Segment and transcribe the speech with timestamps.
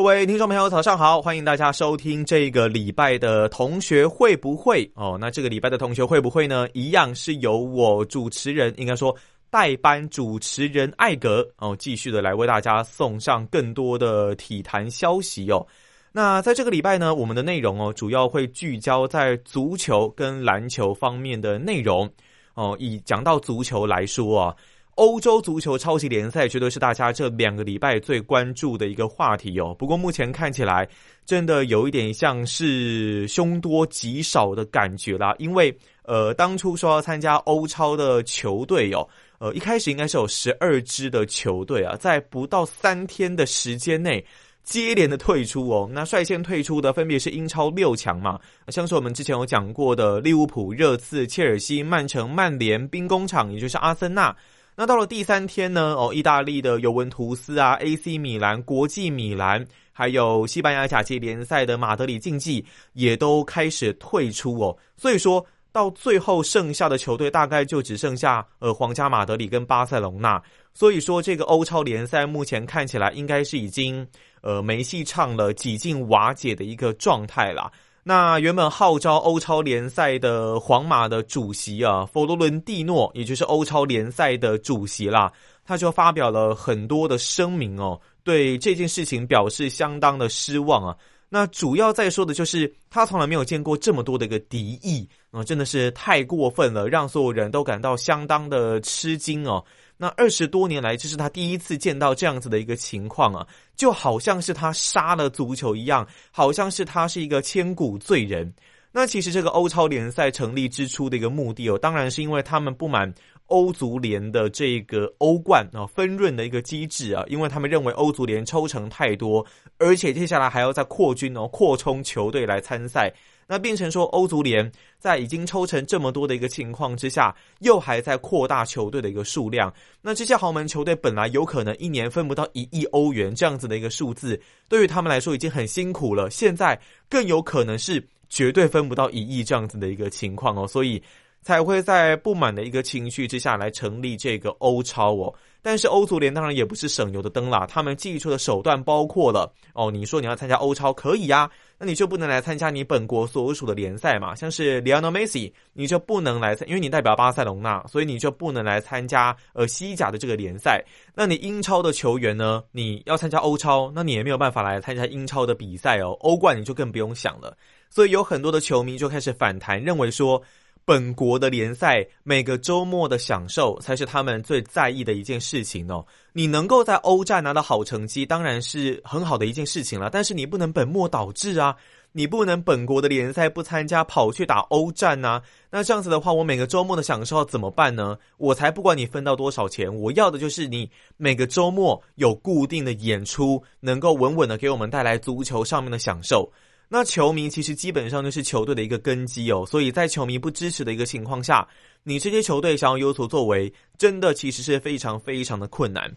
[0.00, 1.20] 各位听众朋友，早上好！
[1.20, 5.18] 欢迎大家收听这个礼拜的同学会不会哦？
[5.20, 6.66] 那这个礼拜的同学会不会呢？
[6.72, 9.14] 一样是由我主持人，应该说
[9.50, 15.66] 代班主持人艾格哦，继续的来为大家送上更多的体坛消息哦。
[16.12, 22.10] 那在这个礼拜呢，我们的内容哦，主要会聚焦在足球跟篮球方面的内容
[22.54, 22.74] 哦。
[22.80, 24.56] 以讲到足球来说啊。
[25.00, 29.74] 欧洲足球超级联赛绝对是大家这两个礼拜最关注的一个话题哦。
[29.78, 30.86] 不过目前看起来，
[31.24, 35.34] 真的有一点像是凶多吉少的感觉啦。
[35.38, 44.22] 因为呃，当初说要参加欧超的球队哦，呃，一开始应该是有十二支的球队啊，在不到三天的时间内
[44.64, 45.88] 接连的退出哦。
[45.90, 54.36] 那率先退出的分别是英超六强嘛，像是我们之前有讲过的利物浦、热刺、切尔西、曼城、曼联、兵工厂，也就是阿森纳。
[54.80, 55.94] 那到了第三天呢？
[55.98, 62.64] 哦，意大利的尤文图斯啊，AC 米兰、国际米兰，还有西班牙甲级联赛的马德里竞技，
[62.94, 64.74] 也都开始退出哦。
[64.96, 70.42] 所以说到最后剩下的球队大概就只剩下呃皇家马德里跟巴塞隆纳。
[70.72, 74.08] 所以说这个欧超联赛目前看起来应该是已经
[74.40, 77.70] 呃没戏唱了，几近瓦解的一个状态啦。
[78.02, 85.30] 那原本号召欧超联赛的皇马的主席啊，佛罗伦蒂诺，也就是欧超联赛的主席啦，
[85.64, 90.96] 他就发表了很多的声明哦，对这件事情表示相当的失望啊。
[91.28, 99.62] 那主要在说的就是他从来没有见过这么多的一个敌意啊，真的是太过分了，让所有人都感到相当的吃惊哦。
[100.02, 103.46] 那二十多年来，这是他第一次见到这样子的一个情况啊，
[103.76, 108.50] 就好像是他杀了足球一样，好像是他是一个千古罪人。
[108.92, 113.12] 那其实这个欧超联赛成立之初的一个目的哦，当然是因为他们不满
[113.48, 119.44] 欧足联的这个欧冠啊分润的一个机制啊，因为他们认为欧足联抽成太多，
[119.76, 123.12] 而且接下来还要再扩军哦，扩充球队来参赛。
[123.50, 129.74] 那变成说，欧足联在已经抽成这么多的一个情况之下，又还在扩大球队的一个数量。
[130.00, 136.30] 那这些豪门球队本来有可能一年分不到一亿欧元这样子的一个数字，对于他们来说已经很辛苦了。
[136.30, 141.02] 现在更有可能是绝对分不到一亿这样子的一个情况哦，所以
[141.42, 145.34] 才会在不满的一个情绪之下来成立这个欧超哦。
[145.62, 154.34] 但是欧足联当然也不是省油的灯啦，他们寄出的手段包括了哦，你说你要参加欧超可以呀，那你就不能来参加你本国所属的联赛嘛？
[154.34, 160.84] 像是 Lionel Messi，你就不能来参，因为你代表巴塞隆纳，所以你就不能来参加呃西甲的这个联赛。
[161.14, 162.62] 那你英超的球员呢？
[162.72, 166.16] 你要参加欧超，那你也没有办法来参加英超的比赛哦。
[166.20, 167.56] 欧冠你就更不用想了。
[167.90, 170.40] 所以有很多的球迷就开始反弹，认为说。
[170.90, 176.04] 本国的联赛每个周末的享受才是他们最在意的一件事情哦。
[176.32, 180.10] 你能够在欧战拿到好成绩，当然是很好的一件事情了。
[180.10, 181.76] 但是你不能本末倒置啊！
[182.10, 185.40] 你不能本国的联赛不参加，跑去打欧战呐。
[185.70, 188.18] 那这样子的话，我每个周末的享受怎么办呢？
[188.36, 196.50] 我才不管你分到多少钱，我要的就是你每个周末有固定的演出，能够稳稳的给我们带来足球上面的享受。
[196.92, 201.66] 那球迷其实基本上就是球队的一个根基哦，所以在球迷不支持的一个情况下，
[202.02, 206.12] 你这些球队想要有所作为，真的其实是非常非常的困难。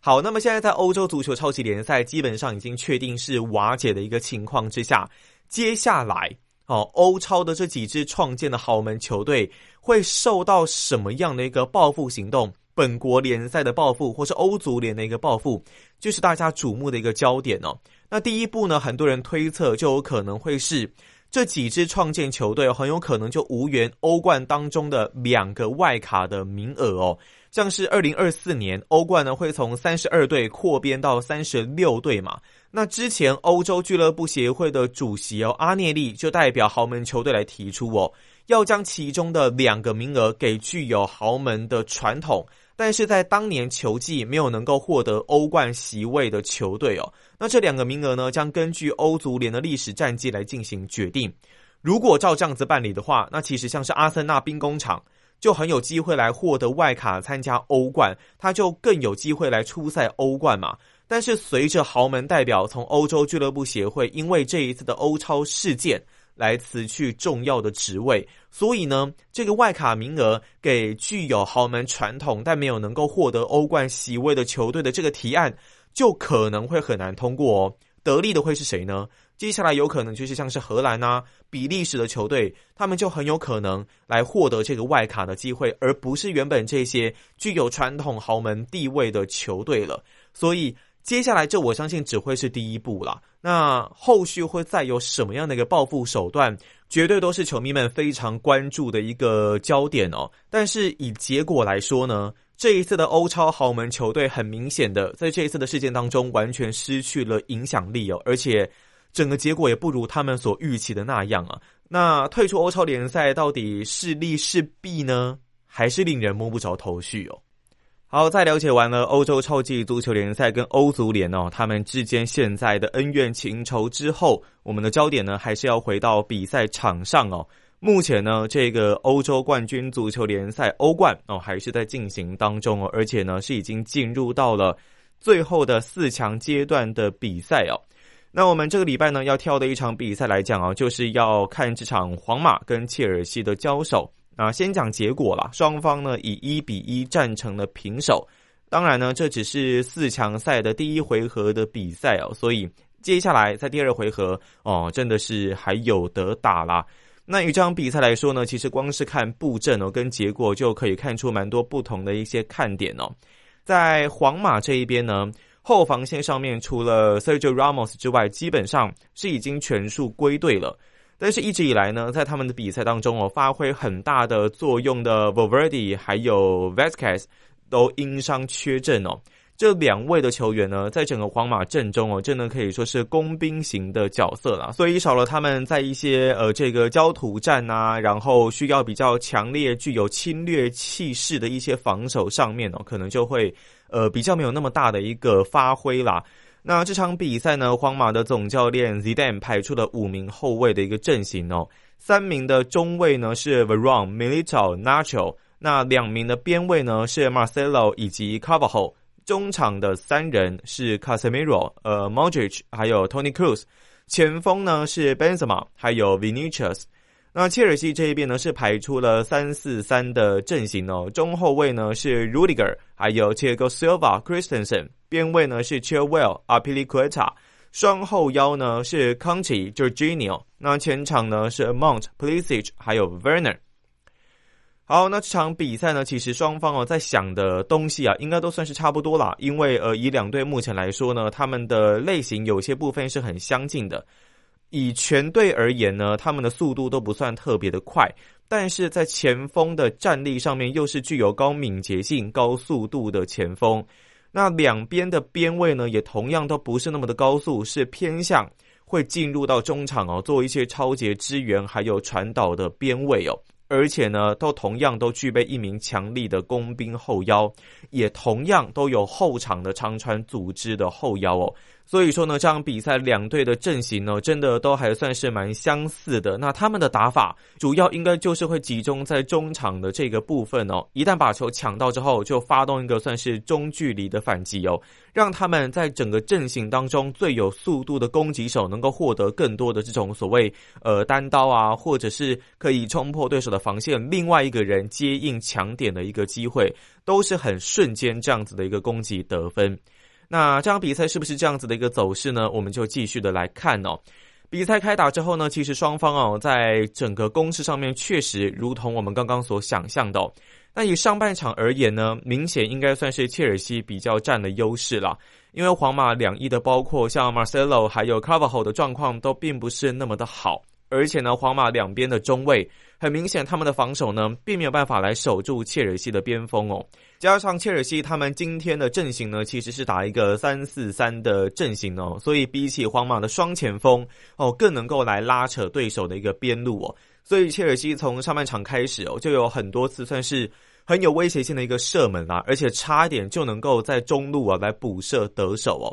[0.00, 5.08] 好，那么现在在欧洲足球超级联赛基本上已经确定是瓦解的一个情况之下，
[5.48, 6.30] 接下来
[6.66, 9.50] 哦，欧超的这几支创建的豪门球队
[9.80, 12.52] 会受到什么样的一个报复行动？
[12.78, 15.60] 本国联赛的报复，或是欧足联的一个报复，
[15.98, 17.76] 就是大家瞩目的一个焦点哦。
[18.08, 20.88] 那第一步呢，很多人推测就有可能会是
[21.28, 27.18] 这几支创建球队很有可能就无缘欧冠当中的两个外卡的名额哦。
[27.50, 32.38] 像是二零二四年欧冠呢会从三十二队扩编到三十六队嘛。
[32.70, 38.12] 那之前欧洲俱乐部协会的主席哦阿涅利就代表豪门球队来提出哦，
[38.46, 42.46] 要将其中的两个名额给具有豪门的传统。
[42.80, 51.30] 但是在当年球季没有能够获得欧冠席位的球队哦，那这两个名额呢，将根据欧足联的历史战绩来进行决定。
[51.80, 55.02] 如果照这样子办理的话，那其实像是阿森纳兵工厂
[55.40, 60.78] 就很有机会来获得外卡参加欧冠，他就更有机会来出赛欧冠嘛。
[61.08, 66.00] 但是随着豪门代表从欧洲俱乐部协会因为这一次的欧超事件
[66.38, 75.52] 来辞去重要的职位，所以呢，这个外卡名额给具有豪门传统但没有能够获得欧冠席位的球队的这个提案，
[75.92, 77.74] 就可能会很难通过哦。
[78.04, 79.08] 得利的会是谁呢？
[79.36, 90.02] 接下来有可能就是像是荷兰啊、比利时的球队，他们就很有可能来获得这个外卡的机会，而不是原本这些具有传统豪门地位的球队了。
[90.32, 90.74] 所以。
[91.08, 93.22] 接下来，这我相信只会是第一步了。
[93.40, 96.54] 那后续会再有什么样的一个报复手段，
[96.90, 100.30] 绝对都是球迷们非常关注的一个焦点哦。
[100.50, 108.70] 但是以结果来说呢，这一次的欧超豪门球队很明显的在这一次的事件当中完全失去了影响力哦，而且
[109.10, 111.58] 整个结果也不如他们所预期的那样啊。
[111.88, 115.38] 那退出欧超联赛到底是利是弊呢？
[115.66, 117.40] 还是令人摸不着头绪哦。
[118.10, 127.46] 好，在了解完了欧洲超级足球联赛跟欧足联哦，他们之间现在的恩怨情仇之后，我们的焦点呢还是要回到比赛场上哦。
[127.80, 134.74] 目前呢，这个欧洲冠军足球联赛欧冠哦还是在进行当中哦，而且呢是已经进入到了
[135.20, 137.76] 最后的四强阶段的比赛哦。
[138.32, 144.10] 那我们这个礼拜呢要挑的一场比赛来讲啊，就是要看这场皇马跟切尔西的交手。
[144.38, 148.24] 啊，先讲结果啦，双方呢以一比一战成了平手。
[148.70, 152.70] 当然呢，这只是四强赛的第一回合的比赛哦，所以
[153.02, 156.86] 接下来在第二回合哦，真的是还有得打啦。
[157.24, 163.10] 那以这场比赛来说呢，其实光是看布阵哦，跟结果就可以看出蛮多不同的一些看点哦。
[163.64, 165.28] 在皇马这一边呢，
[165.62, 170.78] 后防线上面除了 Sergio Ramos 之外，基本上是已经全数归队了。
[171.18, 177.24] 但是，一直以来呢，在他们的比赛当中哦，发挥很大的作用的 Vavardi 还有 Vasquez
[177.68, 179.18] 都因伤缺阵哦。
[179.56, 184.70] 这两位的球员呢，在整个皇马阵中哦，真的可以说是工兵型的角色了。
[184.70, 193.52] 所以少了他们在一些呃这个焦土战啊，然后需要比较强烈、具有侵略气势的一些防守上面哦，可能就会
[193.90, 196.22] 呃比较没有那么大的一个发挥啦。
[196.62, 201.66] 那这场比赛呢，皇马的总教练 Zidane 派出了五名后卫的一个阵型哦，
[201.98, 208.92] 三名的中卫呢是 Varon、Milito、Nacho，那两名的边卫呢是 Marcelo 以及 Carvajal，
[209.24, 213.62] 中场的三人是 Casemiro、呃 Modric 还有 Tony Cruz，
[214.06, 216.82] 前锋呢是 Benzema 还有 Vinicius。
[217.32, 227.32] 那切尔西这一边呢是排出了三四三的阵型哦，中后卫呢是 Rudiger，还有 Thiago Silva、Christensen，边卫呢是 Chilwell、阿皮利奎塔，
[227.70, 233.56] 双后腰呢是 Conti、Jorginho，那前场呢是 Mount、p l i s i c 还有 Werner。
[234.84, 244.04] 好，那这场比赛呢，其实双方哦在想的东西啊，应该都算是差不多啦，因为呃以两队目前来说呢，他们的类型有些部分是很相近的。
[244.70, 248.06] 以全队而言呢，他们的速度都不算特别的快，
[248.48, 253.84] 但是在前锋的战力上面又是具有高敏捷性、高速度的前锋。
[254.30, 258.46] 那两边的边位呢，也同样都不是那么的高速，是偏向
[258.84, 263.32] 会进入到中场哦，做一些超节支援还有传导的边位哦。
[263.70, 267.52] 而且呢，都同样都具备一名强力的工兵后腰，
[267.90, 271.54] 也同样都有后场的长传组织的后腰哦。
[271.90, 276.36] 所以说呢，这场比赛两队的阵型呢，真的都还算是蛮相似的。
[276.36, 280.86] 那他们的打法主要应该就是会集中在中场的这个部分哦。
[280.92, 284.78] 一旦把球抢到之后，就发动一个算是中距离的反击哦，
[285.14, 290.52] 让他们在整个阵型当中最有速度的攻击手能够获得更多的这种所谓
[290.82, 296.70] 呃单刀啊，或者是可以冲破对手的防线，另外一个人接应抢点的一个机会，
[297.06, 299.74] 都是很瞬间这样子的一个攻击得分。
[300.28, 302.50] 那这场比赛是不是这样子的一个走势呢？
[302.50, 303.98] 我们就继续的来看哦。
[304.50, 310.20] 比赛开打之后呢，其实双方哦，在整个攻势上面确实如同我们刚刚所想象的。
[310.74, 315.18] 那以上半场而言呢，明显应该算是切尔西比较占了优势了，
[315.52, 326.84] 因为皇马两翼的包括像 Marcelo 还有 Carvajal 的状况都并不是那么的好，而且呢，皇马两边的中卫很明显他们的防守呢，并没有办法来守住切尔西的边锋哦。
[327.18, 334.06] 加上切尔西他们今天的阵型呢，其实是打一个三四三的阵型哦，所以比起皇马的双前锋
[334.36, 336.94] 哦，更能够来拉扯对手的一个边路哦。
[337.24, 340.48] 所以切尔西从上半场开始哦，就有很多次算是
[340.84, 345.90] 很有威胁性的一个射门啦，而且差一点就能够在中路啊来补射得手哦。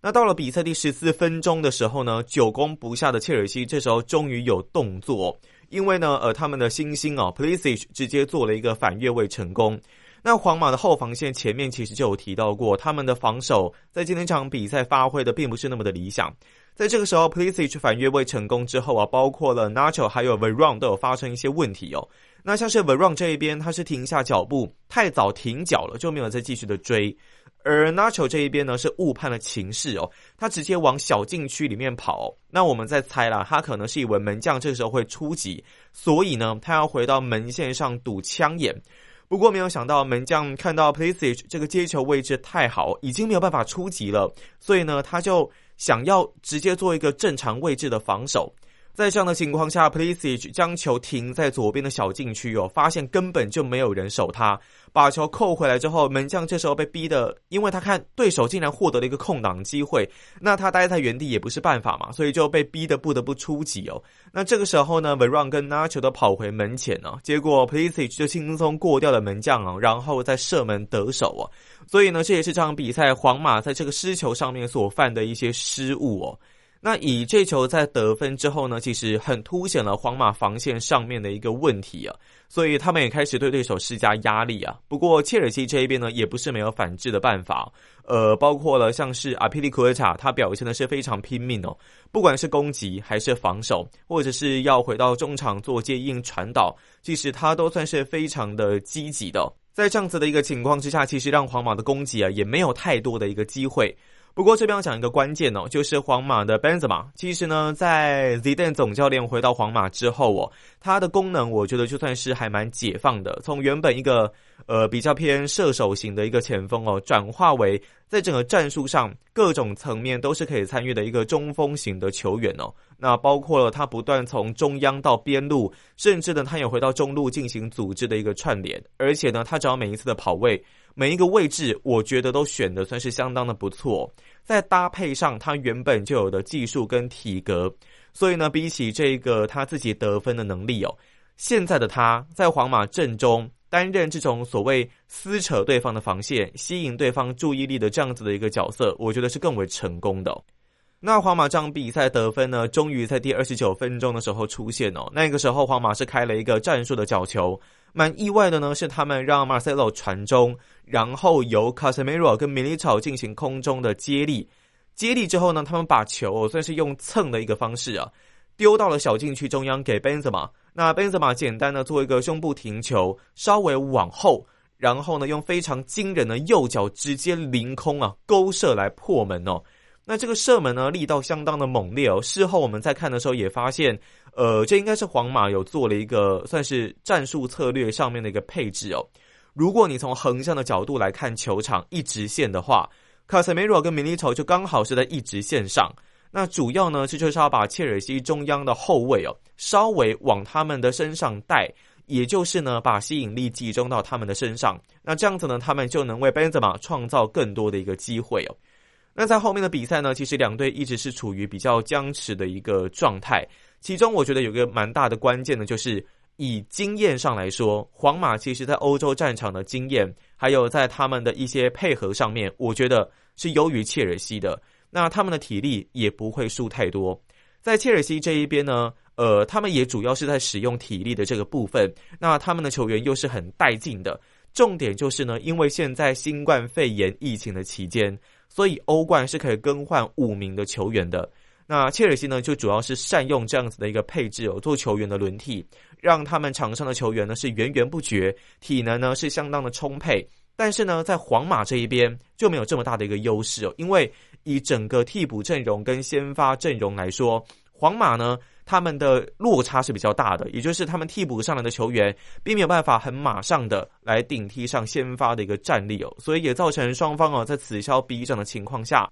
[0.00, 9.80] 那到了比赛第十四分钟的时候呢，久攻不下的切尔西这时候终于有动作，因为呢，呃，他们的新星哦 p l i s i c 直接做了一个反越位成功。
[10.26, 16.34] 那皇马的后防线前面其实就有提到过，他们的防守在今天这场比赛发挥的并不是那么的理想。
[16.74, 22.08] 在这个时候 p l i s i c 反越位成功之后啊，包括了 Nacho 还有 Veron 都有发生一些问题哦。
[22.42, 27.16] 那像是 Veron 这一边，他是停下脚步，太早停脚了，就没有再继续的追。
[27.62, 32.34] 而 Nacho 这一边呢，是误判了情势哦，他直接往小禁区里面跑。
[32.50, 38.74] 那我们在猜啦，他可能是以为门将这时候会出击，所以呢，他要回到门线上堵枪眼。
[39.28, 45.50] 不过没有想到门将看到 p l i s i c 这个接球位置太好，已经没有办法出击了，所以呢，他就。
[45.76, 48.50] 想要直接做一个正常位置的防守，
[48.96, 54.58] 在这样的情况下 p l i s i c 将球停在左边的小禁区哦，发现根本就没有人守他，
[54.90, 60.08] 把球扣回来之后，门将这时候被逼的，因为他看对手竟然获得了一个空档机会，
[60.40, 64.02] 那他待在原地也不是办法嘛，所以就被逼的不得不出击哦。
[64.32, 71.44] 那这个时候呢 v e r o n 跟 Nacho 都跑回门前哦，结果 p l i s i c 就轻松过掉了门将哦，然后再射门得手哦。
[71.86, 76.38] 所以呢，这也是这场比赛皇马在这个失球上面所犯的一些失误哦。
[76.86, 82.14] 那以这球在得分之后呢，其实很凸显了皇马防线上面的一个问题啊。
[82.48, 84.78] 所以他们也开始对对手施加压力啊。
[84.86, 87.68] 不过切尔西这一边呢，也不是没有反制的办法。
[88.04, 91.76] 呃，包括了像是阿皮利库尔塔，他表现的是非常拼命哦。
[92.12, 99.52] 不管是攻击还是防守，或者是要回到中场做接应传导，其实他都算是非常的积极的。
[99.72, 103.92] 在这样子的一个情况之下，其实让皇马的攻击啊也没有太多的一个机会。
[104.36, 107.06] 不过这边要讲一个关键哦，就是皇马的 Benzema。
[107.14, 113.40] 其实呢，在 Zidane 总教练回到皇马之后哦，他的功能我觉得就算是还蛮解放的。
[113.42, 114.30] 从原本一个
[114.66, 122.70] 呃比较偏射手型的一个前锋哦，转化为在整个战术上各种层面都是可以参与的一个中锋型的球员哦。
[122.98, 130.62] 那包括了他不断从中央到边路，甚至呢他也回到中路进行组织的一个串联，而且呢他只要每一次的跑位。
[130.98, 134.10] 每一个位置，我觉得都选的算是相当的不错，
[134.42, 137.70] 在搭配上他原本就有的技术跟体格，
[138.14, 140.96] 所以呢，比起这个他自己得分的能力哦，
[141.36, 150.34] 现在的他在皇马阵中担任这种所谓撕扯对方的防线、吸引对方注意力的这样子的一个角色，我觉得是更为成功的。
[150.98, 157.60] 那皇马这场比赛得分呢，终于在第二十九分钟的时候出现哦，那个时候皇马是开了一个战术的角球。
[157.96, 164.46] 蛮意外的呢，是他们让 Marcelo 传中，然后由 Casemiro 跟米利草进行空中的接力。
[164.94, 168.06] 接力之后呢，他们把球算是用蹭的一个方式啊，
[168.54, 170.46] 丢到了小禁区中央给 Benzema。
[170.74, 179.62] 那 Benzema 简单的做一个胸部停球，稍微往后，然后呢用非常惊人的右脚直接凌空啊勾射来破门哦。
[180.04, 182.20] 那这个射门呢，力道相当的猛烈哦。
[182.22, 183.98] 事后我们在看的时候也发现，
[184.36, 189.02] 呃，这应该是皇马有做了一个算是战术策略上面的一个配置哦。
[189.54, 192.86] 如果你从横向的角度来看球场一直线的话，
[193.26, 195.90] 卡塞梅罗跟米利丑就刚好是在一直线上。
[196.30, 201.66] 那主要呢，这就是要把切尔西中央的后卫哦，稍微往他们的身上带，
[202.04, 204.78] 也就是呢，把吸引力集中到他们的身上。
[205.02, 208.54] 那这样子呢，他们就能为贝泽马创造更多的一个机会哦。
[209.18, 213.42] 那在后面的比赛呢，其实两队一直是处于比较僵持的一个状态。
[213.80, 216.04] 其中我觉得有个蛮大的关键呢，就是
[216.36, 224.60] 以经验上来说，皇马其实在欧洲战场的经验，还有在他们的一些配合上面，我觉得是优于切尔西的。
[224.90, 227.18] 那他们的体力也不会输太多。
[227.62, 231.90] 在切尔西这一边呢，呃，他们也主要是在使用体力的这个部分。
[232.18, 234.20] 那他们的球员又是很带劲的。
[234.52, 238.18] 重点就是呢，因为现在新冠肺炎疫情的期间。
[238.56, 241.30] 所以欧冠是可以更换五名的球员的。
[241.66, 245.62] 那切尔西呢，就主要是善用这样子的一个配置哦，做球员的轮替，
[246.00, 250.26] 让他们场上的球员呢是源源不绝，体能呢是相当的充沛。
[250.56, 254.10] 但是呢，在皇马这一边就没有这么大的一个优势哦，因为
[254.44, 258.38] 以整个替补阵容跟先发阵容来说，皇马呢。
[258.66, 269.08] 他们的落差是比较大的，也就是他们替补上来的球员并没有办法很马上的来顶替上先发的一个战力哦，所以也造成双方哦在此消彼长的情况下，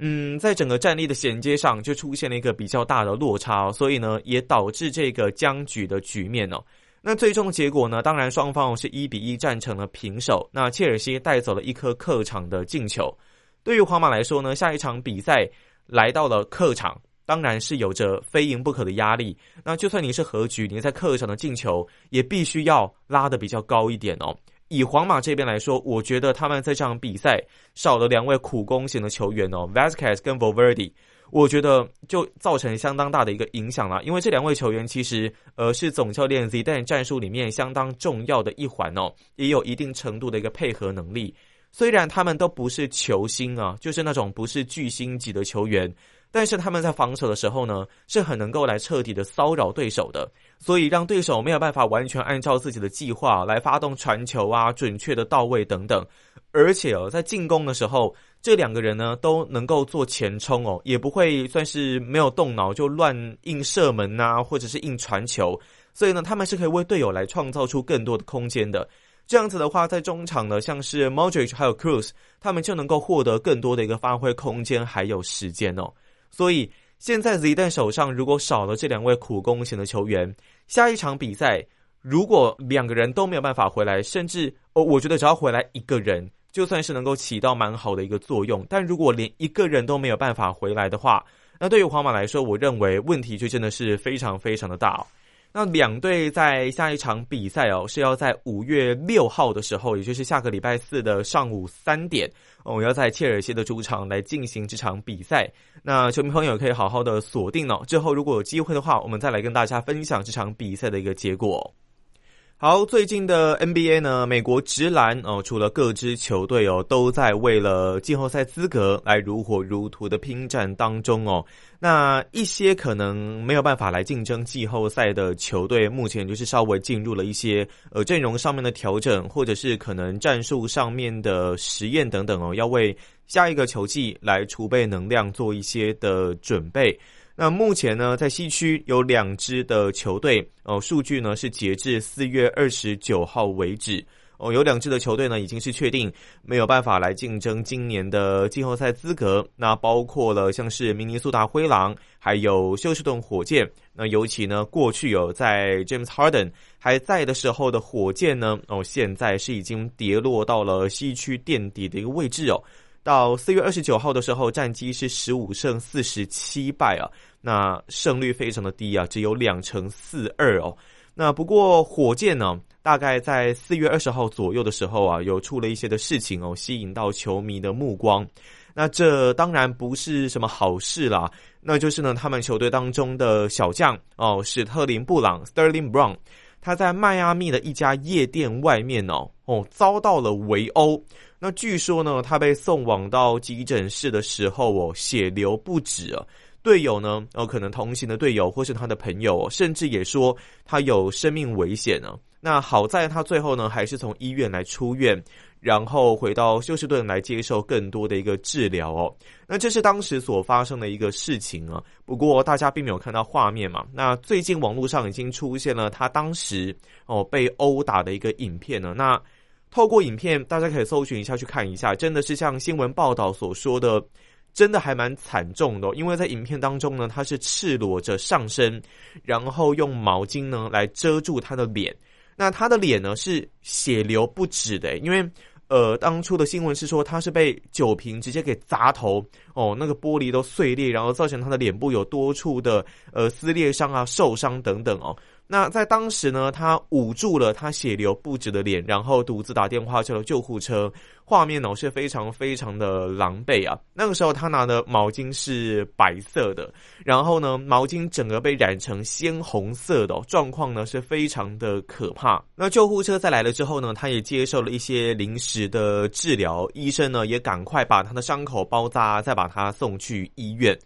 [0.00, 6.62] 嗯，在整个战力的衔接上就出现了一个比较大的落差，哦所以呢也导致这个僵局的局面哦。
[7.00, 10.50] 那最终的结果呢，当然双方是一比一战成了平手。
[10.52, 13.16] 那切尔西带走了一颗客场的进球，
[13.62, 15.48] 对于皇马来说呢，下一场比赛
[15.86, 17.00] 来到了客场。
[17.26, 19.36] 当然是有着非赢不可的压力。
[19.62, 24.34] 那就算你是和局，你在客场的进球也必须要拉的比较高一点哦。
[24.68, 27.38] 以皇马这边来说，我觉得他们在这场比赛
[27.74, 30.92] 少了两位苦攻型的球员哦，Vasquez 跟 Valverde。
[31.32, 34.00] 我觉得就造成相当大的一个影响了。
[34.04, 41.34] 因为这两位球员其实呃是总教练 Zidane 战术里面相当重要的一环哦，也有一定程度的一个配合能力。
[41.72, 45.92] 虽然他们都不是球星啊，就是那种不是巨星级的球员。
[46.36, 56.06] 但是他们在防守的时候呢，是很能够来彻底的骚扰对手的，所以让对手没有办法完全按照自己的计划来发动传球啊，准确的到位等等。
[56.52, 65.58] 而且哦，在进攻的时候，这两个人呢都能够做前冲哦，也不会算是没有动脑就乱硬射门呐，或者是硬传球。
[65.94, 68.86] 所以呢，他们是可以为队友来创造出更多的空间的。
[69.26, 75.90] 这样子的话，在中场呢，像是 Modric 还有 Cruz，他们就能够获得更多的一个发挥空间还有时间哦。
[76.30, 80.34] 所以现在 Z 蛋手上如果少了这两位苦攻型的球员，
[80.66, 81.64] 下一场比赛
[82.00, 88.64] 如果两个人都没有办法回来，甚至哦，我觉得只要回来一个人，就算是能够起到蛮好的一个作用。
[88.68, 91.24] 但如果连一个人都没有办法回来的话，
[91.58, 95.04] 那对于皇马来说，我认为问题就真的是非常非常的大。
[95.52, 102.30] 那两队在下一场比赛哦，是要在五月六号的时候，也就是下个礼拜四的上午三点，
[102.66, 105.48] 我们，要在切尔西的主场来进行这场比赛。
[105.82, 111.72] 那球迷朋友可以好好的锁定哦，之后如果有机会的话，我们再来跟大家分享这场比赛的一个结果。
[112.58, 121.44] 好，最近的 NBA 呢，美国直男哦，除了各支球队哦，都在为了季后赛资格来如火如荼的拼战当中哦。
[121.78, 132.96] 那一些可能没有办法来竞争季后赛的球队，目前就是稍微进入了一些呃阵容上面的调整，或者是可能战术上面的实验等等哦，要为
[133.26, 136.98] 下一个球季来储备能量，做一些的准备。
[137.38, 144.02] 那目前呢，在西区有两支的球队哦，数据呢是截至四月二十九号为止
[144.38, 146.10] 哦，有两支的球队呢已经是确定
[146.42, 149.46] 没有办法来竞争今年的季后赛资格。
[149.54, 153.70] 那包括了像是明尼苏达灰狼，还有休斯顿火箭。
[153.92, 162.62] 那尤其呢，过去有在 James Harden 还在的时候的火箭呢，哦，现在是已经跌落到了西区垫底的一个位置哦。
[163.06, 167.06] 到四月二十九号的时候，战绩是十五胜四十七败啊，
[167.40, 170.76] 那胜率非常的低啊，只有两成四二哦。
[171.14, 178.26] 那不过火箭呢，大概在四月二十号左右的时候啊，有出了一些的事情哦，吸引到球迷的目光。
[178.74, 186.16] 那这当然不是什么好事啦，那就是呢，他们球队当中的小将哦，史特林布朗 （Sterling Brown），
[186.60, 191.00] 他在迈阿密的一家夜店外面哦哦遭到了围殴。
[191.38, 196.24] 那据说呢，他被送往到急诊室的时候哦，血流不止啊。
[196.62, 202.18] 队友呢，哦，可能同行的队友或是他的朋友，甚至也说他有生命危险呢。
[202.40, 205.20] 那好在他最后呢，还是从医院来出院，
[205.60, 209.14] 然后回到休斯顿来接受更多的一个治疗哦。
[209.46, 211.82] 那这是当时所发生的一个事情啊。
[212.04, 213.84] 不过大家并没有看到画面嘛。
[213.92, 218.92] 那最近网络上已经出现了他当时哦被殴打的一个影片呢。
[218.96, 219.20] 那
[219.76, 224.02] 透过影片，大家可以搜寻一下去看一下，真的是像新闻报道所说的，
[224.54, 225.94] 真的还蛮惨重的。
[225.94, 228.80] 因为在影片当中呢，他是赤裸着上身，
[229.22, 231.94] 然后用毛巾呢来遮住他的脸，
[232.36, 235.22] 那他的脸呢是血流不止的，因为
[235.68, 245.14] 呃当初的新闻是说他是被酒瓶直接给砸头哦，那个玻璃都碎裂，然后造成他的脸部有多处的呃撕裂伤啊、受伤等等哦。
[245.48, 250.92] 那在当时呢，他捂住了他血流不止的脸，然后独自打电话叫了救护车。
[251.28, 253.76] 画面呢是非常非常的狼狈啊！
[253.92, 256.72] 那个时候他拿的毛巾是白色的，
[257.04, 262.40] 然后呢，毛巾整个被染成鲜红色的状况呢是非常的可怕。
[262.54, 270.78] 那救护车在来了之后呢，他也接受了一些临时的治疗，医生呢也赶快把他的伤口包扎，再把他送去医院。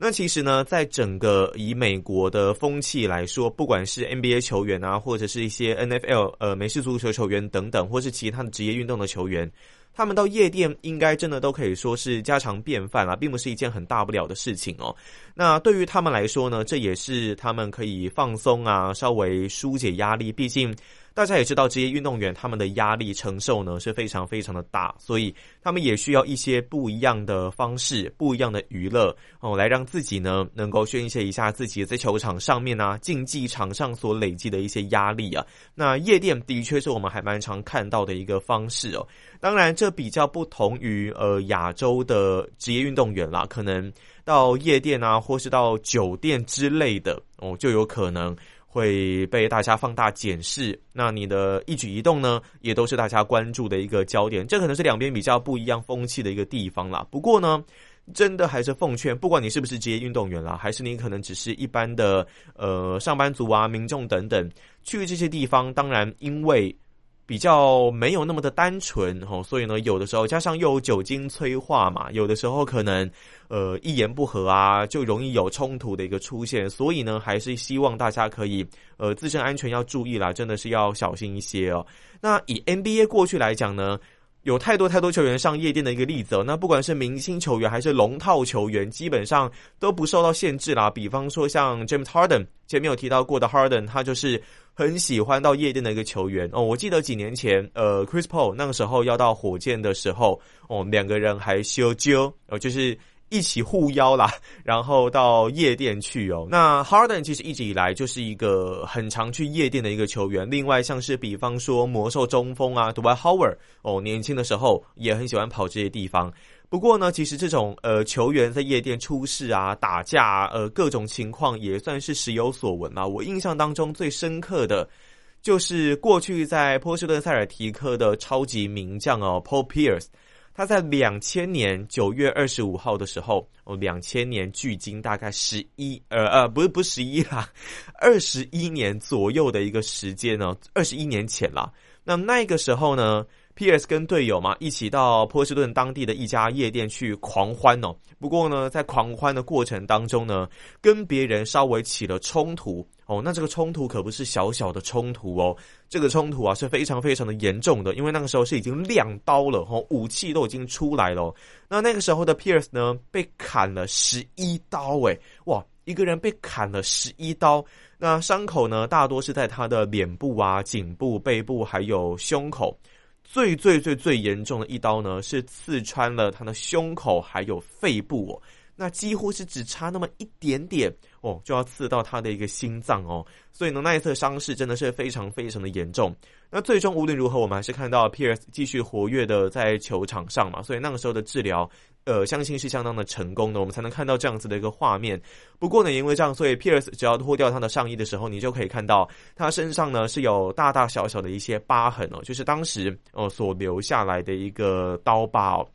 [0.00, 9.50] 那其实呢，在整个以美国的风气来说，不管是 NBA 球员啊，或者是一些 NFL 呃美式足球球员等等，或是其他的职业运动的球员，
[9.92, 14.94] 他们到夜店应该真的都可以说是家常便饭啊，并不是一件很大不了的事情哦。
[15.34, 20.72] 那对于他们来说呢，这也是他们可以放松啊，稍微疏解压力，毕竟。
[21.18, 35.44] 大家也知道，职业运动员他们的压力承受呢是非常非常的大，所以他们也需要一些不一样的方式、不一样的娱乐哦，来让自己呢能够宣泄一下自己在球场上面啊、竞技场上所累积的一些压力啊。
[35.74, 39.04] 那夜店的确是我们还蛮常看到的一个方式哦。
[39.40, 43.92] 当然，这比较不同于呃亚洲的职业运动员啦，可能
[44.24, 48.36] 到夜店啊，或是到酒店之类的哦，就有可能。
[48.70, 54.46] 会被大家放大检视，那你的一举一动呢，也都是大家关注的一个焦点。
[54.46, 57.04] 这可能是两边比较不一样风气的一个地方啦。
[57.10, 57.64] 不过呢，
[58.12, 64.48] 真的还是奉劝，不管你是不是职业运动员啦，还是你可能只是一般的呃上班族啊、民众等等，
[64.84, 66.76] 去这些地方，当然因为。
[67.28, 73.08] 比较没有那么的单纯哦，所以呢，有的时候加上又有酒精催化嘛，有的时候可能
[73.48, 81.84] 呃一言不合啊，就容易有冲突的一个出现，所以呢，还是希望大家可以呃自身安全要注意啦，真的是要小心一些哦。
[82.18, 84.00] 那以 NBA 过去来讲呢？
[84.48, 90.88] 有太多太多球员上夜店的一个例子哦，那不管是明星球员还是龙套球员，基本上都不受到限制啦。
[90.88, 96.62] 比方说像 James Harden，前面有提到过的 Harden，他就是很喜欢到夜店的一个球员哦。
[96.62, 102.98] 我记得几年前，呃，Chris Paul 那个时候要到火箭的时候，哦，两个人还修揪，哦，就是。
[103.30, 104.32] 一起护腰啦，
[104.64, 106.46] 然后到夜店去哦。
[106.50, 110.48] 那 Harden 其实一直以来就是一个很常去夜店的一个球员。
[110.50, 116.32] 另外，像是比方说魔兽中锋啊，Dwight Howard 哦，年轻的时候也很喜欢跑这些地方。
[116.70, 123.06] 不过呢，其实这种呃球员在夜店出事啊、打架呃各种情况也算是时有所闻嘛。
[123.06, 124.88] 我印象当中最深刻的，
[125.40, 130.06] 就是过去在波士顿塞尔提克的超级名将哦，Paul Pierce。
[130.58, 137.48] 他在两千年九月二十五号的时候，哦，两千年距今大概十一，呃呃，不是不是十一啦，
[138.00, 141.72] 二十一年左右的一个时间呢，二十一年前啦。
[142.02, 143.86] 那那个时候呢，P.S.
[143.86, 147.94] 跟队友嘛一起到波士顿当地的一家夜店去狂欢哦。
[148.18, 150.48] 不过呢，在狂欢的过程当中呢，
[150.80, 152.84] 跟别人稍微起了冲突。
[153.06, 155.56] 哦，那这个冲突可不是小小的冲突哦，
[155.88, 161.34] 这个冲突啊是非常非常的严重的，因为那个时候是已经亮刀了，哦，武器都已经出来了。
[161.68, 167.64] 那那个时候的 Pierce 呢，被砍了十一刀，诶，哇，一个人被砍了十一刀，
[167.96, 172.78] 那伤口呢，大多是在他的脸部啊、颈部、背部还有胸口，
[173.24, 178.42] 最最最最严重的一刀呢，是刺穿了他的胸口还有肺部哦。
[178.76, 186.14] 那几乎是只差那么一点点哦，就要刺到他的一个心脏哦，所以呢，那一侧伤势真的是非常非常的严重。
[186.50, 191.68] 那最终无论如何，我们还是看到 Pierce 继续活跃的在球场上嘛，所以那个时候的治疗，
[192.04, 195.20] 呃，相信是相当的成功的，我们才能看到这样子的一个画面。
[195.58, 205.68] 不过呢，因为这样，所以 Pierce 只要脱掉他的上衣的时候，你就可以看到他身上呢是有大大小小的一些疤痕哦，就是当时哦所留下来的一个刀疤哦。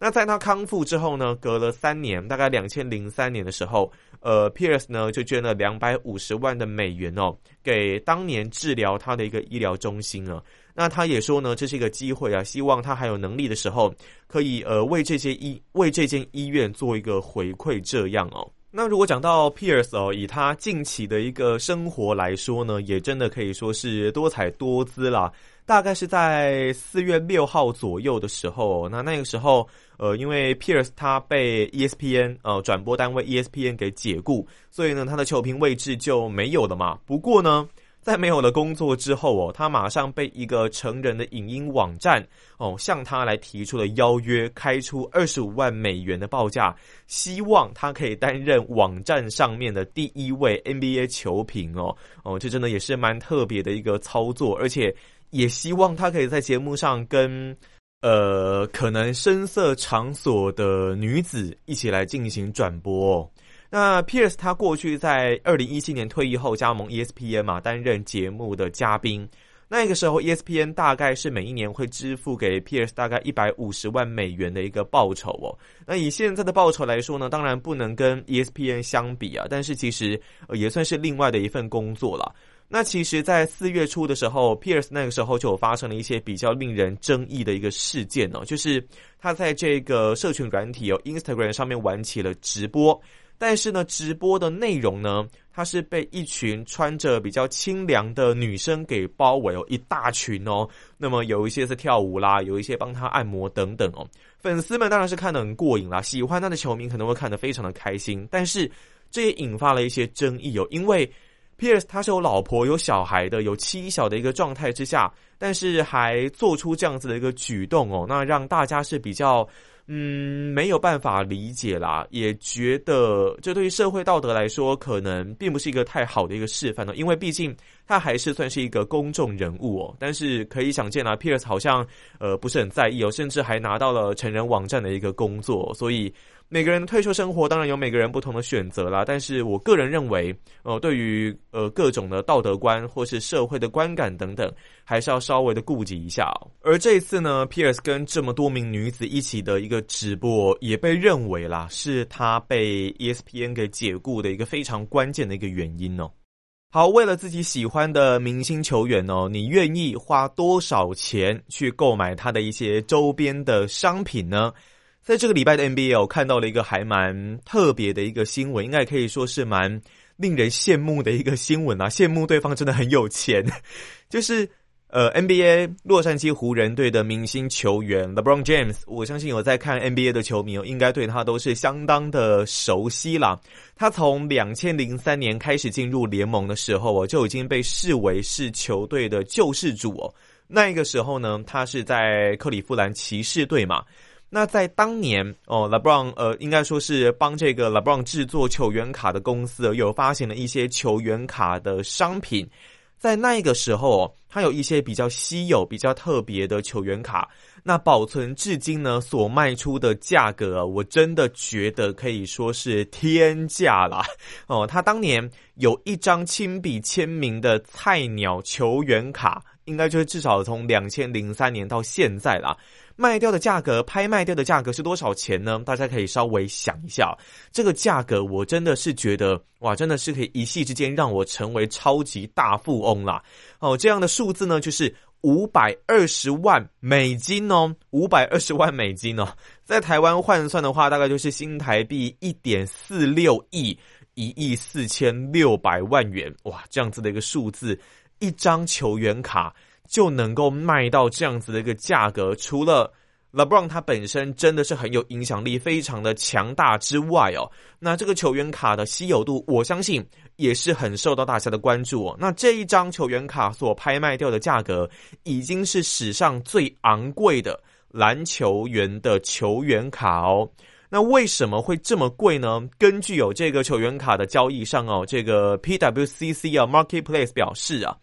[0.00, 1.34] 那在他康复之后呢？
[1.36, 10.40] 隔了三年，大概两千零三年的时候，呃，Pierce 呢就捐了两百五十万的美元哦，给当年治疗他的一个医疗中心啊。
[10.72, 13.92] 那他也说呢，这是一个机会啊，希望他还有能力的时候，
[14.28, 17.80] 可以呃为这些医为这间医院做一个回馈。
[17.80, 18.48] 这样哦。
[18.70, 25.32] 那如果讲到 Pierce 哦，以他近期的一个生活来说呢，也真的可以说是多彩多姿啦。
[25.64, 36.98] 大概是在四月六号左右的时候，那那个时候，呃，因为 Pierce 他被 ESPN 呃转播单位 ESPN 给解雇，所以呢，他的球评位置就没有了嘛。
[37.06, 37.66] 不过呢，
[38.08, 46.74] 在没有了工作之后哦，他马上被一个成人的影音网站哦向他来提出了邀约，开出二十五万美元的报价，
[47.06, 51.94] 希望他可以担任网站上面的第一位 NBA 球评哦
[52.24, 54.94] 哦，这真的也是蛮特别的一个操作，而且。
[55.30, 57.54] 也希望他可以在节目上跟
[58.00, 63.30] 呃可能声色场所的女子一起来进行转播。
[63.70, 69.28] 那 Pierce 他过去在二零一七年退役后加盟 ESPN 嘛，担任节目的嘉宾。
[69.70, 75.52] 那个时候 ESPN 大概是每一年会支付给 Pierce 大概一百五十万美元的一个报酬哦。
[75.86, 80.18] 那以现在的报酬来说呢，当然不能跟 ESPN 相比啊，但是其实
[80.54, 82.34] 也算是另外的一份工作了。
[82.70, 88.86] 那其实，在四月初的时候，Pierce 那个时候就发生了一些比较令人争议的一个事件哦，就是
[89.18, 92.98] 他在这个社群软体哦 Instagram 上面玩起了直播，
[93.38, 104.06] 但是呢，直播的内容呢，他是被一群穿着比较清凉的女生给包围哦，一大群哦，那么有一些是跳舞啦，有一些帮他按摩等等哦，
[104.38, 108.70] 粉丝们当然是看得很过瘾啦，喜欢他的球迷可能会看得非常的开心，但是
[109.10, 111.10] 这也引发了一些争议哦，因为。
[111.60, 119.44] Pierce 他是有老婆有小孩的，有妻小的一个状态之下，但是还做出这样子的一个举动哦，那让大家是比较
[119.88, 129.96] 嗯没有办法理解啦，也觉得这对于社会道德来说，可能并不是一个太好的一个示范呢，因为毕竟他还是算是一个公众人物哦。
[129.98, 131.86] 但是可以想见啊，Pierce 好像
[132.20, 136.12] 呃不是很在意哦，甚至还拿到了成人网站的一个工作，所以。
[136.50, 144.50] 每个人的退休生活当然有每个人不同的选择啦，但是我个人认为，呃，对于呃各种的道德观或是社会的观感等等，
[144.82, 146.32] 还是要稍微的顾及一下。
[146.62, 156.10] 而这一次呢，Pierce 跟这么多名女子一起的一个直播，也被认为啦是他被 ESPN 给解雇的一个非常关键的一个原因哦。
[156.70, 164.52] 好，为了自己喜欢的明星球员哦，你愿意花多少钱去购买他的一些周边的商品呢？
[165.08, 169.80] 在这个礼拜的 NBA，我看到了一个还蛮特别的一个新闻，应该可以说是蛮
[170.18, 171.88] 令人羡慕的一个新闻啊！
[171.88, 173.42] 羡慕对方真的很有钱，
[174.10, 174.46] 就是
[174.88, 183.40] 呃 NBA 洛杉矶湖人队的明星球员 LeBron James，我相信有在看 NBA 的球迷哦，应该对他都是相当的熟悉啦。
[183.76, 190.14] 他从两千零三年开始进入联盟的时候哦，就已经被视为是球队的救世主哦。
[190.46, 193.82] 那个时候呢，他是在克利夫兰骑士队嘛。
[194.30, 202.46] 那在当年哦，LeBron 呃，应该说是帮这个 LeBron 制作球员卡的公司有发行了一些球员卡的商品，
[202.98, 207.26] 在那个时候哦，它有一些比较稀有、比较特别的球员卡，
[207.62, 214.04] 那保存至今呢，所卖出的价格，我真的觉得可以说是天价啦。
[214.46, 214.66] 哦。
[214.66, 222.54] 他当年有一张亲笔签名的菜鸟球员卡，应该就是至少从两千零三年到现在啦。
[223.00, 225.62] 卖掉的价格，拍卖掉的价格是多少钱呢？
[225.64, 227.16] 大家可以稍微想一下，
[227.52, 233.22] 这个价格我真的是觉得哇，真的是可以一夕之间让我成为超级大富翁啦！
[233.60, 239.28] 哦，这样的数字呢，就是五百二十万美金哦，五百二十万美金哦，
[239.64, 243.78] 在台湾换算的话，大概就是新台币一点四六亿，
[244.14, 247.78] 一亿四千六百万元哇，这样子的一个数字，
[248.18, 249.54] 一张球员卡。
[249.88, 252.92] 就能够卖到这样子的一个价格，除了
[253.32, 262.16] LeBron 他本身真的是很有影响力、非常的强大之外哦，那这个球员卡的稀有度，我相信也是很受到大家的关注哦。
[262.18, 264.88] 那这一张球员卡所拍卖掉的价格，
[265.24, 267.58] 已经是史上最昂贵的
[267.90, 270.48] 篮球员的球员卡哦。
[270.88, 272.66] 那为什么会这么贵呢？
[272.78, 277.94] 根据有这个球员卡的交易上哦，这个 PWCC 啊 Marketplace 表示啊。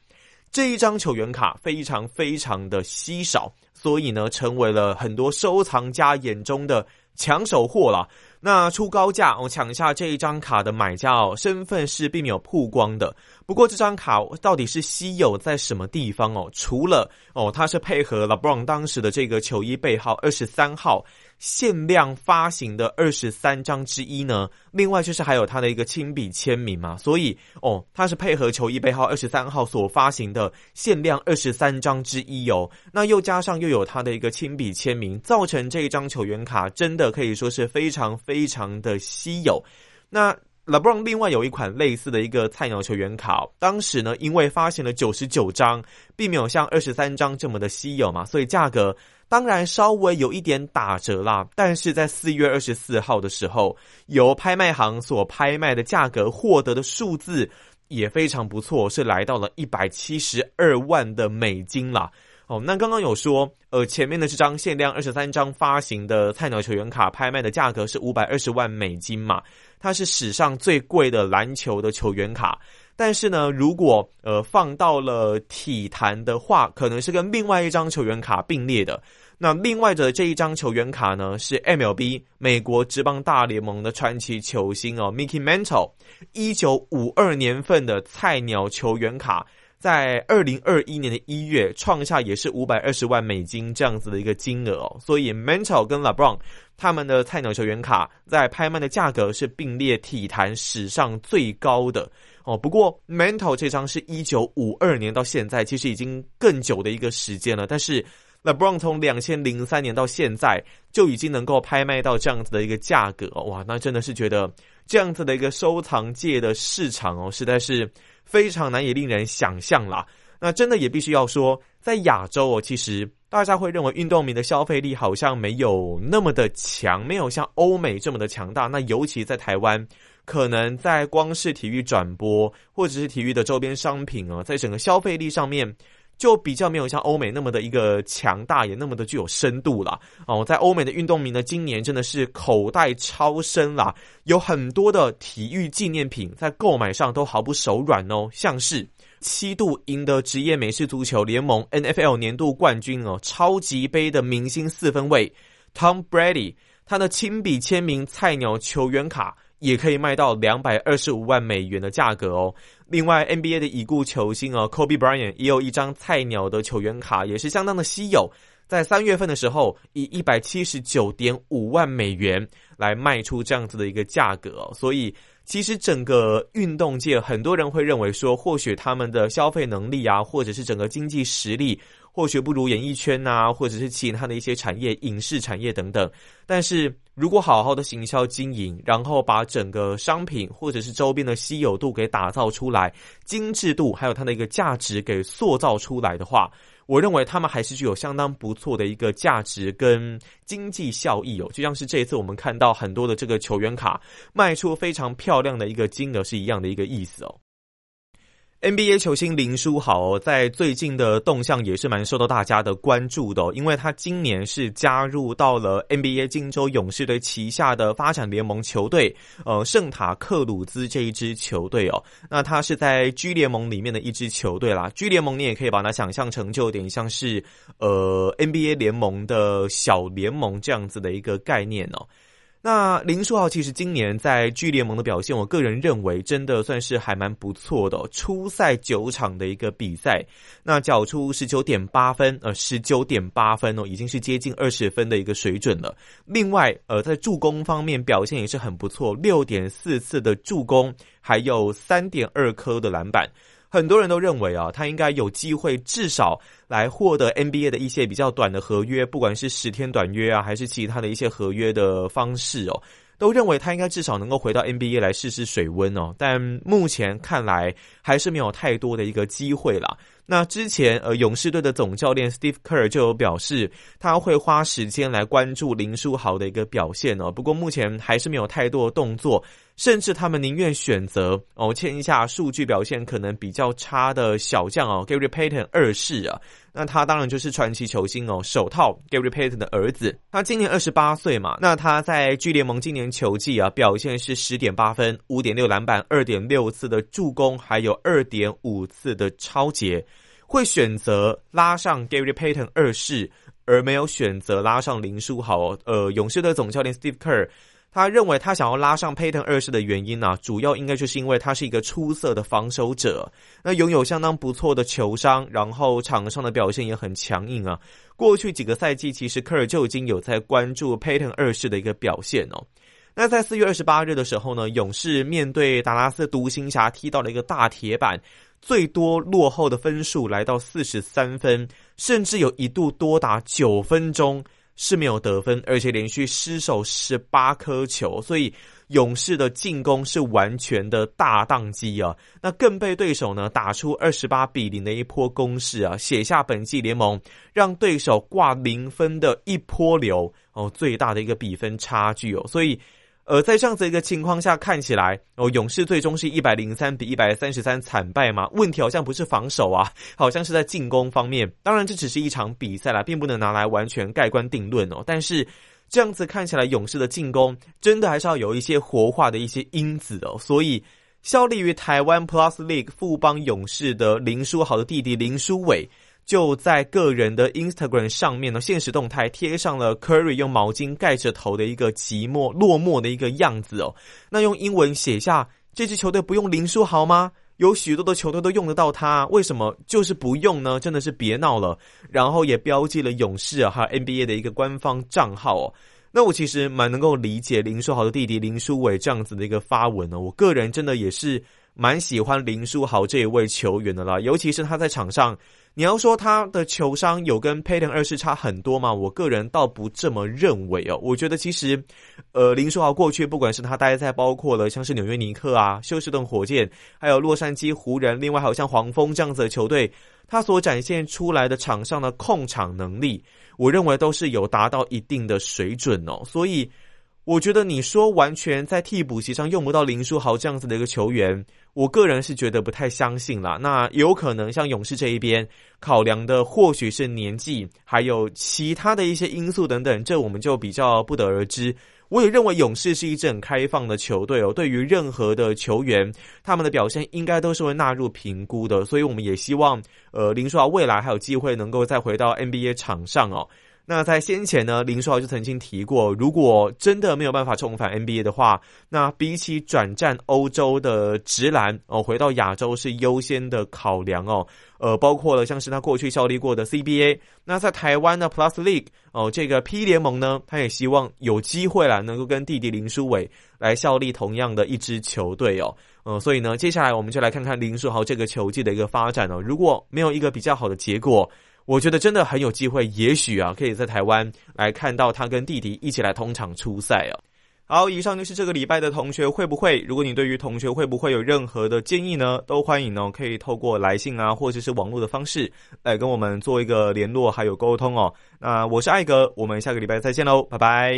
[0.52, 8.08] 这一张球员卡非常非常的稀少，所以呢，成为了很多收藏家眼中的抢手货了。
[8.40, 13.14] 那出高价哦，抢下这一张卡的买家哦，身份是并没有曝光的。
[13.46, 16.50] 不过这张卡到底是稀有在什么地方哦？
[16.54, 21.04] 除了哦，它是配合 LeBron 当时的这个球衣背号二十三号。
[21.38, 39.62] 限量发行的二十三张之一呢，另外就是还有他的一个亲笔签名嘛，所以哦，他是配合球衣背号二十三号所发行的限量二十三张之一哦，那又加上又有他的一个亲笔签名，造成这一张球员卡真的可以说是非常非常的稀有。
[40.10, 45.84] 那 LeBron 另外有一款类似的一个菜鸟球员卡，当时呢因为发行了九十九张，
[46.16, 48.96] 并没有像二十三张这么的稀有嘛，所以价格。
[49.28, 53.76] 当然稍微有一点打折啦，但是在四月二十四号的时候，
[54.08, 57.50] 由拍卖行所拍卖的价格获得的数字
[57.88, 62.12] 也非常不错，是来到了一百七十二万的美金啦。
[62.48, 69.42] 哦，那刚刚有说，呃，前面的这张限量二十三张发行的菜鸟球员卡拍卖的价格是五百二十万美金嘛？
[69.80, 72.60] 它是史上最贵的篮球的球员卡。
[72.96, 79.02] 但是呢，如果呃放到了体坛的话，可能是跟另外一张球员卡并列的。
[79.38, 85.92] 那另外的这一张球员卡呢，是 MLB 美国职棒大联盟的传奇球星哦，Mickey Mantle，
[86.32, 89.46] 一九五二年份的菜鸟球员卡，
[89.78, 94.98] 在二零二一年的一月创下也是五百二十万美金这样子的一个金额哦。
[95.02, 96.40] 所以 Mantle 跟 LeBron
[96.78, 102.10] 他们的菜鸟球员卡在拍卖的价格是并列体坛史上最高的。
[102.46, 107.66] 哦，不过 Mental 这张是一九五二年到现在，其实已经更久的一个时间了。
[107.66, 108.06] 但是
[108.44, 114.54] LeBron 从两千零三年到现在就已经能够拍卖到这样子的一个价格，哇，那真的是觉得
[114.86, 117.92] 这样子的一个收藏界的市场哦，实在是
[118.26, 120.06] 非常难以令人想象啦。
[120.40, 128.68] 那真的也必须要说，在亚洲哦，其实大家会认为运动迷的消费力好像没有那么的强，没有像欧美这么的强大。
[128.68, 129.84] 那尤其在台湾。
[130.26, 135.74] 可能在光是体育转播或者是体育的周边商品啊，在整个消费力上面
[136.18, 140.44] 就比较没有像欧美那么的一个强大，也那么的具有深度了哦。
[140.44, 148.88] 在欧美的运动迷呢，今年真的是口袋超深啦，有很多的体育纪念品在购买上都毫不手软哦，像是。
[149.22, 155.32] 七度赢得职业美式足球联盟 NFL 年度冠军哦，超级杯的明星四分卫
[155.74, 156.54] Tom Brady，
[156.86, 159.36] 他的亲笔签名菜鸟球员卡
[159.66, 162.54] 也可以卖到两百二十五万美元的价格哦。
[162.88, 168.32] 另外，NBA 的已故球星哦，Kobe Bryant 也有一张菜鸟的球员卡，也是相当的稀有。
[168.68, 172.46] 在三月份的时候，以一百七十九点五万美元
[172.78, 181.80] 来卖出这样子的一个价格，所以其实整个运动界很多人会认为说，或许他们的消费能力啊，或者是整个经济实力，
[182.12, 186.10] 或许不如演艺圈呐，或者是其他的一些产业、影视产业等等。
[186.48, 192.92] 但是如果好好的行销经营，然后把整个商品或者是周边的稀有度给打造出来，
[193.26, 196.52] 精致度还有它的一个价值给塑造出来的话。
[196.88, 204.00] 我认为他们还是具有相当不错的一个价值跟经济效益哦，就像是这一次我们看到很多的这个球员卡
[204.34, 207.36] 卖出非常漂亮的一个金额是一样的一个意思哦。
[208.62, 219.16] NBA 球星林书豪在最近的动向也是蛮受到大家的关注的，因为他今年是加入到了 NBA 金州勇士队旗下的发展联盟球队，
[219.46, 222.04] 呃，圣塔克鲁兹这一支球队哦。
[222.28, 227.44] 那他是在 G 联盟里面的一支球队啦，G 联盟你也可以把它想象成就有点像是
[227.78, 232.08] 呃 NBA 联盟的小联盟这样子的一个概念哦。
[232.66, 237.96] 那林书豪其实今年在 G 联盟的表现，我个人认为真的算是还蛮不错的。
[238.12, 240.26] 初赛九场的一个比赛，
[240.64, 245.96] 那缴出十九点八分，呃，十九点八分哦，已经是接近二十分的一个水准了。
[246.26, 253.30] 另外，呃，在助攻方面表现也是很不错，六点四次的助攻，还有三点二颗的篮板。
[253.76, 262.82] 很多人都认为啊，他应该有机会至少来获得 NBA 的一些比较短的合约，不管是十天短约啊，还是其他的一些合约的方式哦，
[263.18, 266.16] 都认为他应该至少能够回到 NBA 来试试水温哦。
[266.18, 269.98] 但目前看来还是没有太多的一个机会啦。
[270.26, 277.30] 那之前呃，勇士队的总教练 Steve Kerr 就有表示，他会花时间来关注林书豪的一个表现哦。
[277.30, 279.44] 不过目前还是没有太多动作。
[279.76, 286.40] 甚至他们宁愿选择哦签一下数据表现可能比较差的小将哦，Gary Payton 二世啊，
[286.72, 300.06] 那他当然就是传奇球星哦，手套 Gary Payton 的儿子，他今年二十八岁嘛，那他在 G 联盟今年球季啊表现是十点八分，五点六篮板，二点六次的助攻，还有二点五次的超节，
[300.48, 303.30] 会选择拉上 Gary Payton 二世，
[303.66, 307.50] 而没有选择拉上林书豪，呃，勇士的总教练 Steve Kerr。
[307.96, 313.32] 他认为他想要拉上 Payton 二世的原因呢，主要应该就是因为他是一个出色的防守者，
[313.64, 317.80] 那拥有相当不错的球商，然后场上的表现也很强硬啊。
[318.18, 322.62] 过去几个赛季，其实科尔就已经有在关注 Payton 二世的一个表现哦。
[323.14, 328.20] 那在四月二十八日的时候呢，勇士面对达拉斯独行侠踢到了一个大铁板，
[328.62, 334.44] 最多落后的分数来到四十三分，甚至有一度多达九分钟。
[334.76, 338.54] 是没有得分，而且连续失手十八颗球，所以
[338.88, 342.16] 勇士的进攻是完全的大宕机啊！
[342.42, 347.20] 那更被对手呢打出二十八比零的一波攻势啊，写下本季联盟
[347.54, 352.80] 让对手挂零分的一波流哦，最大的一个比分差距哦，所以。
[353.26, 358.48] 呃，在这样子一个情况下，看起来哦，勇士最终是一百零三比一百三十三惨败嘛？
[358.54, 361.52] 问题好像不是防守啊， 好像是在进攻方面。
[361.64, 365.04] 当然，这只是一场比赛啦，并不能拿来完全盖棺定论哦。
[365.08, 365.48] 但是
[365.90, 370.38] 这样子看起来，勇士的进攻真的还是要有一些活化的一些因子哦。
[370.40, 370.84] 所以，
[371.24, 375.90] 效力于台湾 Plus League 富邦勇士的林书豪的弟弟林书伟。
[376.26, 383.94] 就在个人的 Instagram 上面呢，现实动态贴上了 Curry 用毛巾盖着头的一个寂寞落寞的一个样子哦。
[384.30, 387.32] 那用英文写下这支球队不用林书豪吗？
[387.58, 390.80] 有许多的球队都用得到他，为什么就是不用呢？
[390.80, 391.78] 真的是别闹了。
[392.10, 395.74] 然后也标记了勇士啊，还有 NBA 的一个官方账号哦。
[396.12, 400.20] 那我其实蛮能够理解林书豪的弟弟林书伟这样子的一个发文呢。
[400.20, 401.42] 我个人真的也是
[401.76, 405.38] 蛮喜欢林书豪这一位球员的啦，尤其是他在场上。
[405.78, 408.94] 你要说他的球商有跟 Payton 二世差很多吗？
[408.94, 410.98] 我个人倒不这么认为哦。
[411.02, 411.84] 我觉得其实，
[412.32, 419.92] 呃，林书豪过去不管是他待在包括了像是纽约尼克啊、休斯顿火箭，还有洛杉矶湖人，另外还有像黄蜂这样子的球队，
[420.30, 423.22] 他所展现出来的场上的控场能力，
[423.58, 426.24] 我认为都是有达到一定的水准哦。
[426.26, 426.72] 所以。
[427.26, 433.58] 我觉得你说完全在替补席上用不到林书豪这样子的一个球员，我个人是觉得不太相信啦。
[433.60, 435.48] 那有可能像勇士这一边
[435.80, 441.76] 考量的或许是年纪，还有其他的一些因素等等，这我们就比较不得而知。
[442.10, 446.14] 我也认为勇士是一支很开放的球队哦，对于任何的球员，
[446.44, 453.50] 他们的表现应该都是会纳入评估的，所以我们也希望，呃，林书豪未来还有机会能够再回到 NBA 场上哦。
[453.88, 458.60] 那在先前呢，林书豪就曾经提过，如果真的没有办法重返 NBA 的话，
[458.90, 464.46] 那比起转战欧洲的直男哦，回到亚洲是优先的考量哦。
[464.80, 473.30] 呃，包括了像是他过去效力过的 CBA，那在台湾的 Plus League 哦，这个 P 联盟呢，他也希望有机会啦，能够跟弟弟林书伟
[473.60, 475.74] 来效力同样的一支球队哦。
[476.04, 479.40] 呃，所以呢，接下来我们就来看看林书豪这个球技的一个发展哦。
[479.42, 481.30] 如果没有一个比较好的结果，
[481.66, 487.18] 我觉得真的很有机会，也许啊，可以在台湾来看到他跟弟弟一起来同场出赛哦。
[487.68, 489.80] 好，以上就是这个礼拜的同学会不会？
[489.88, 495.52] 如果你对于同学会不会有任何的建议呢，都欢迎哦，可以透过来信啊，或者是网络的方式
[495.82, 498.14] 来跟我们做一个联络还有沟通哦。
[498.40, 500.94] 那我是艾格，我们下个礼拜再见喽，拜拜。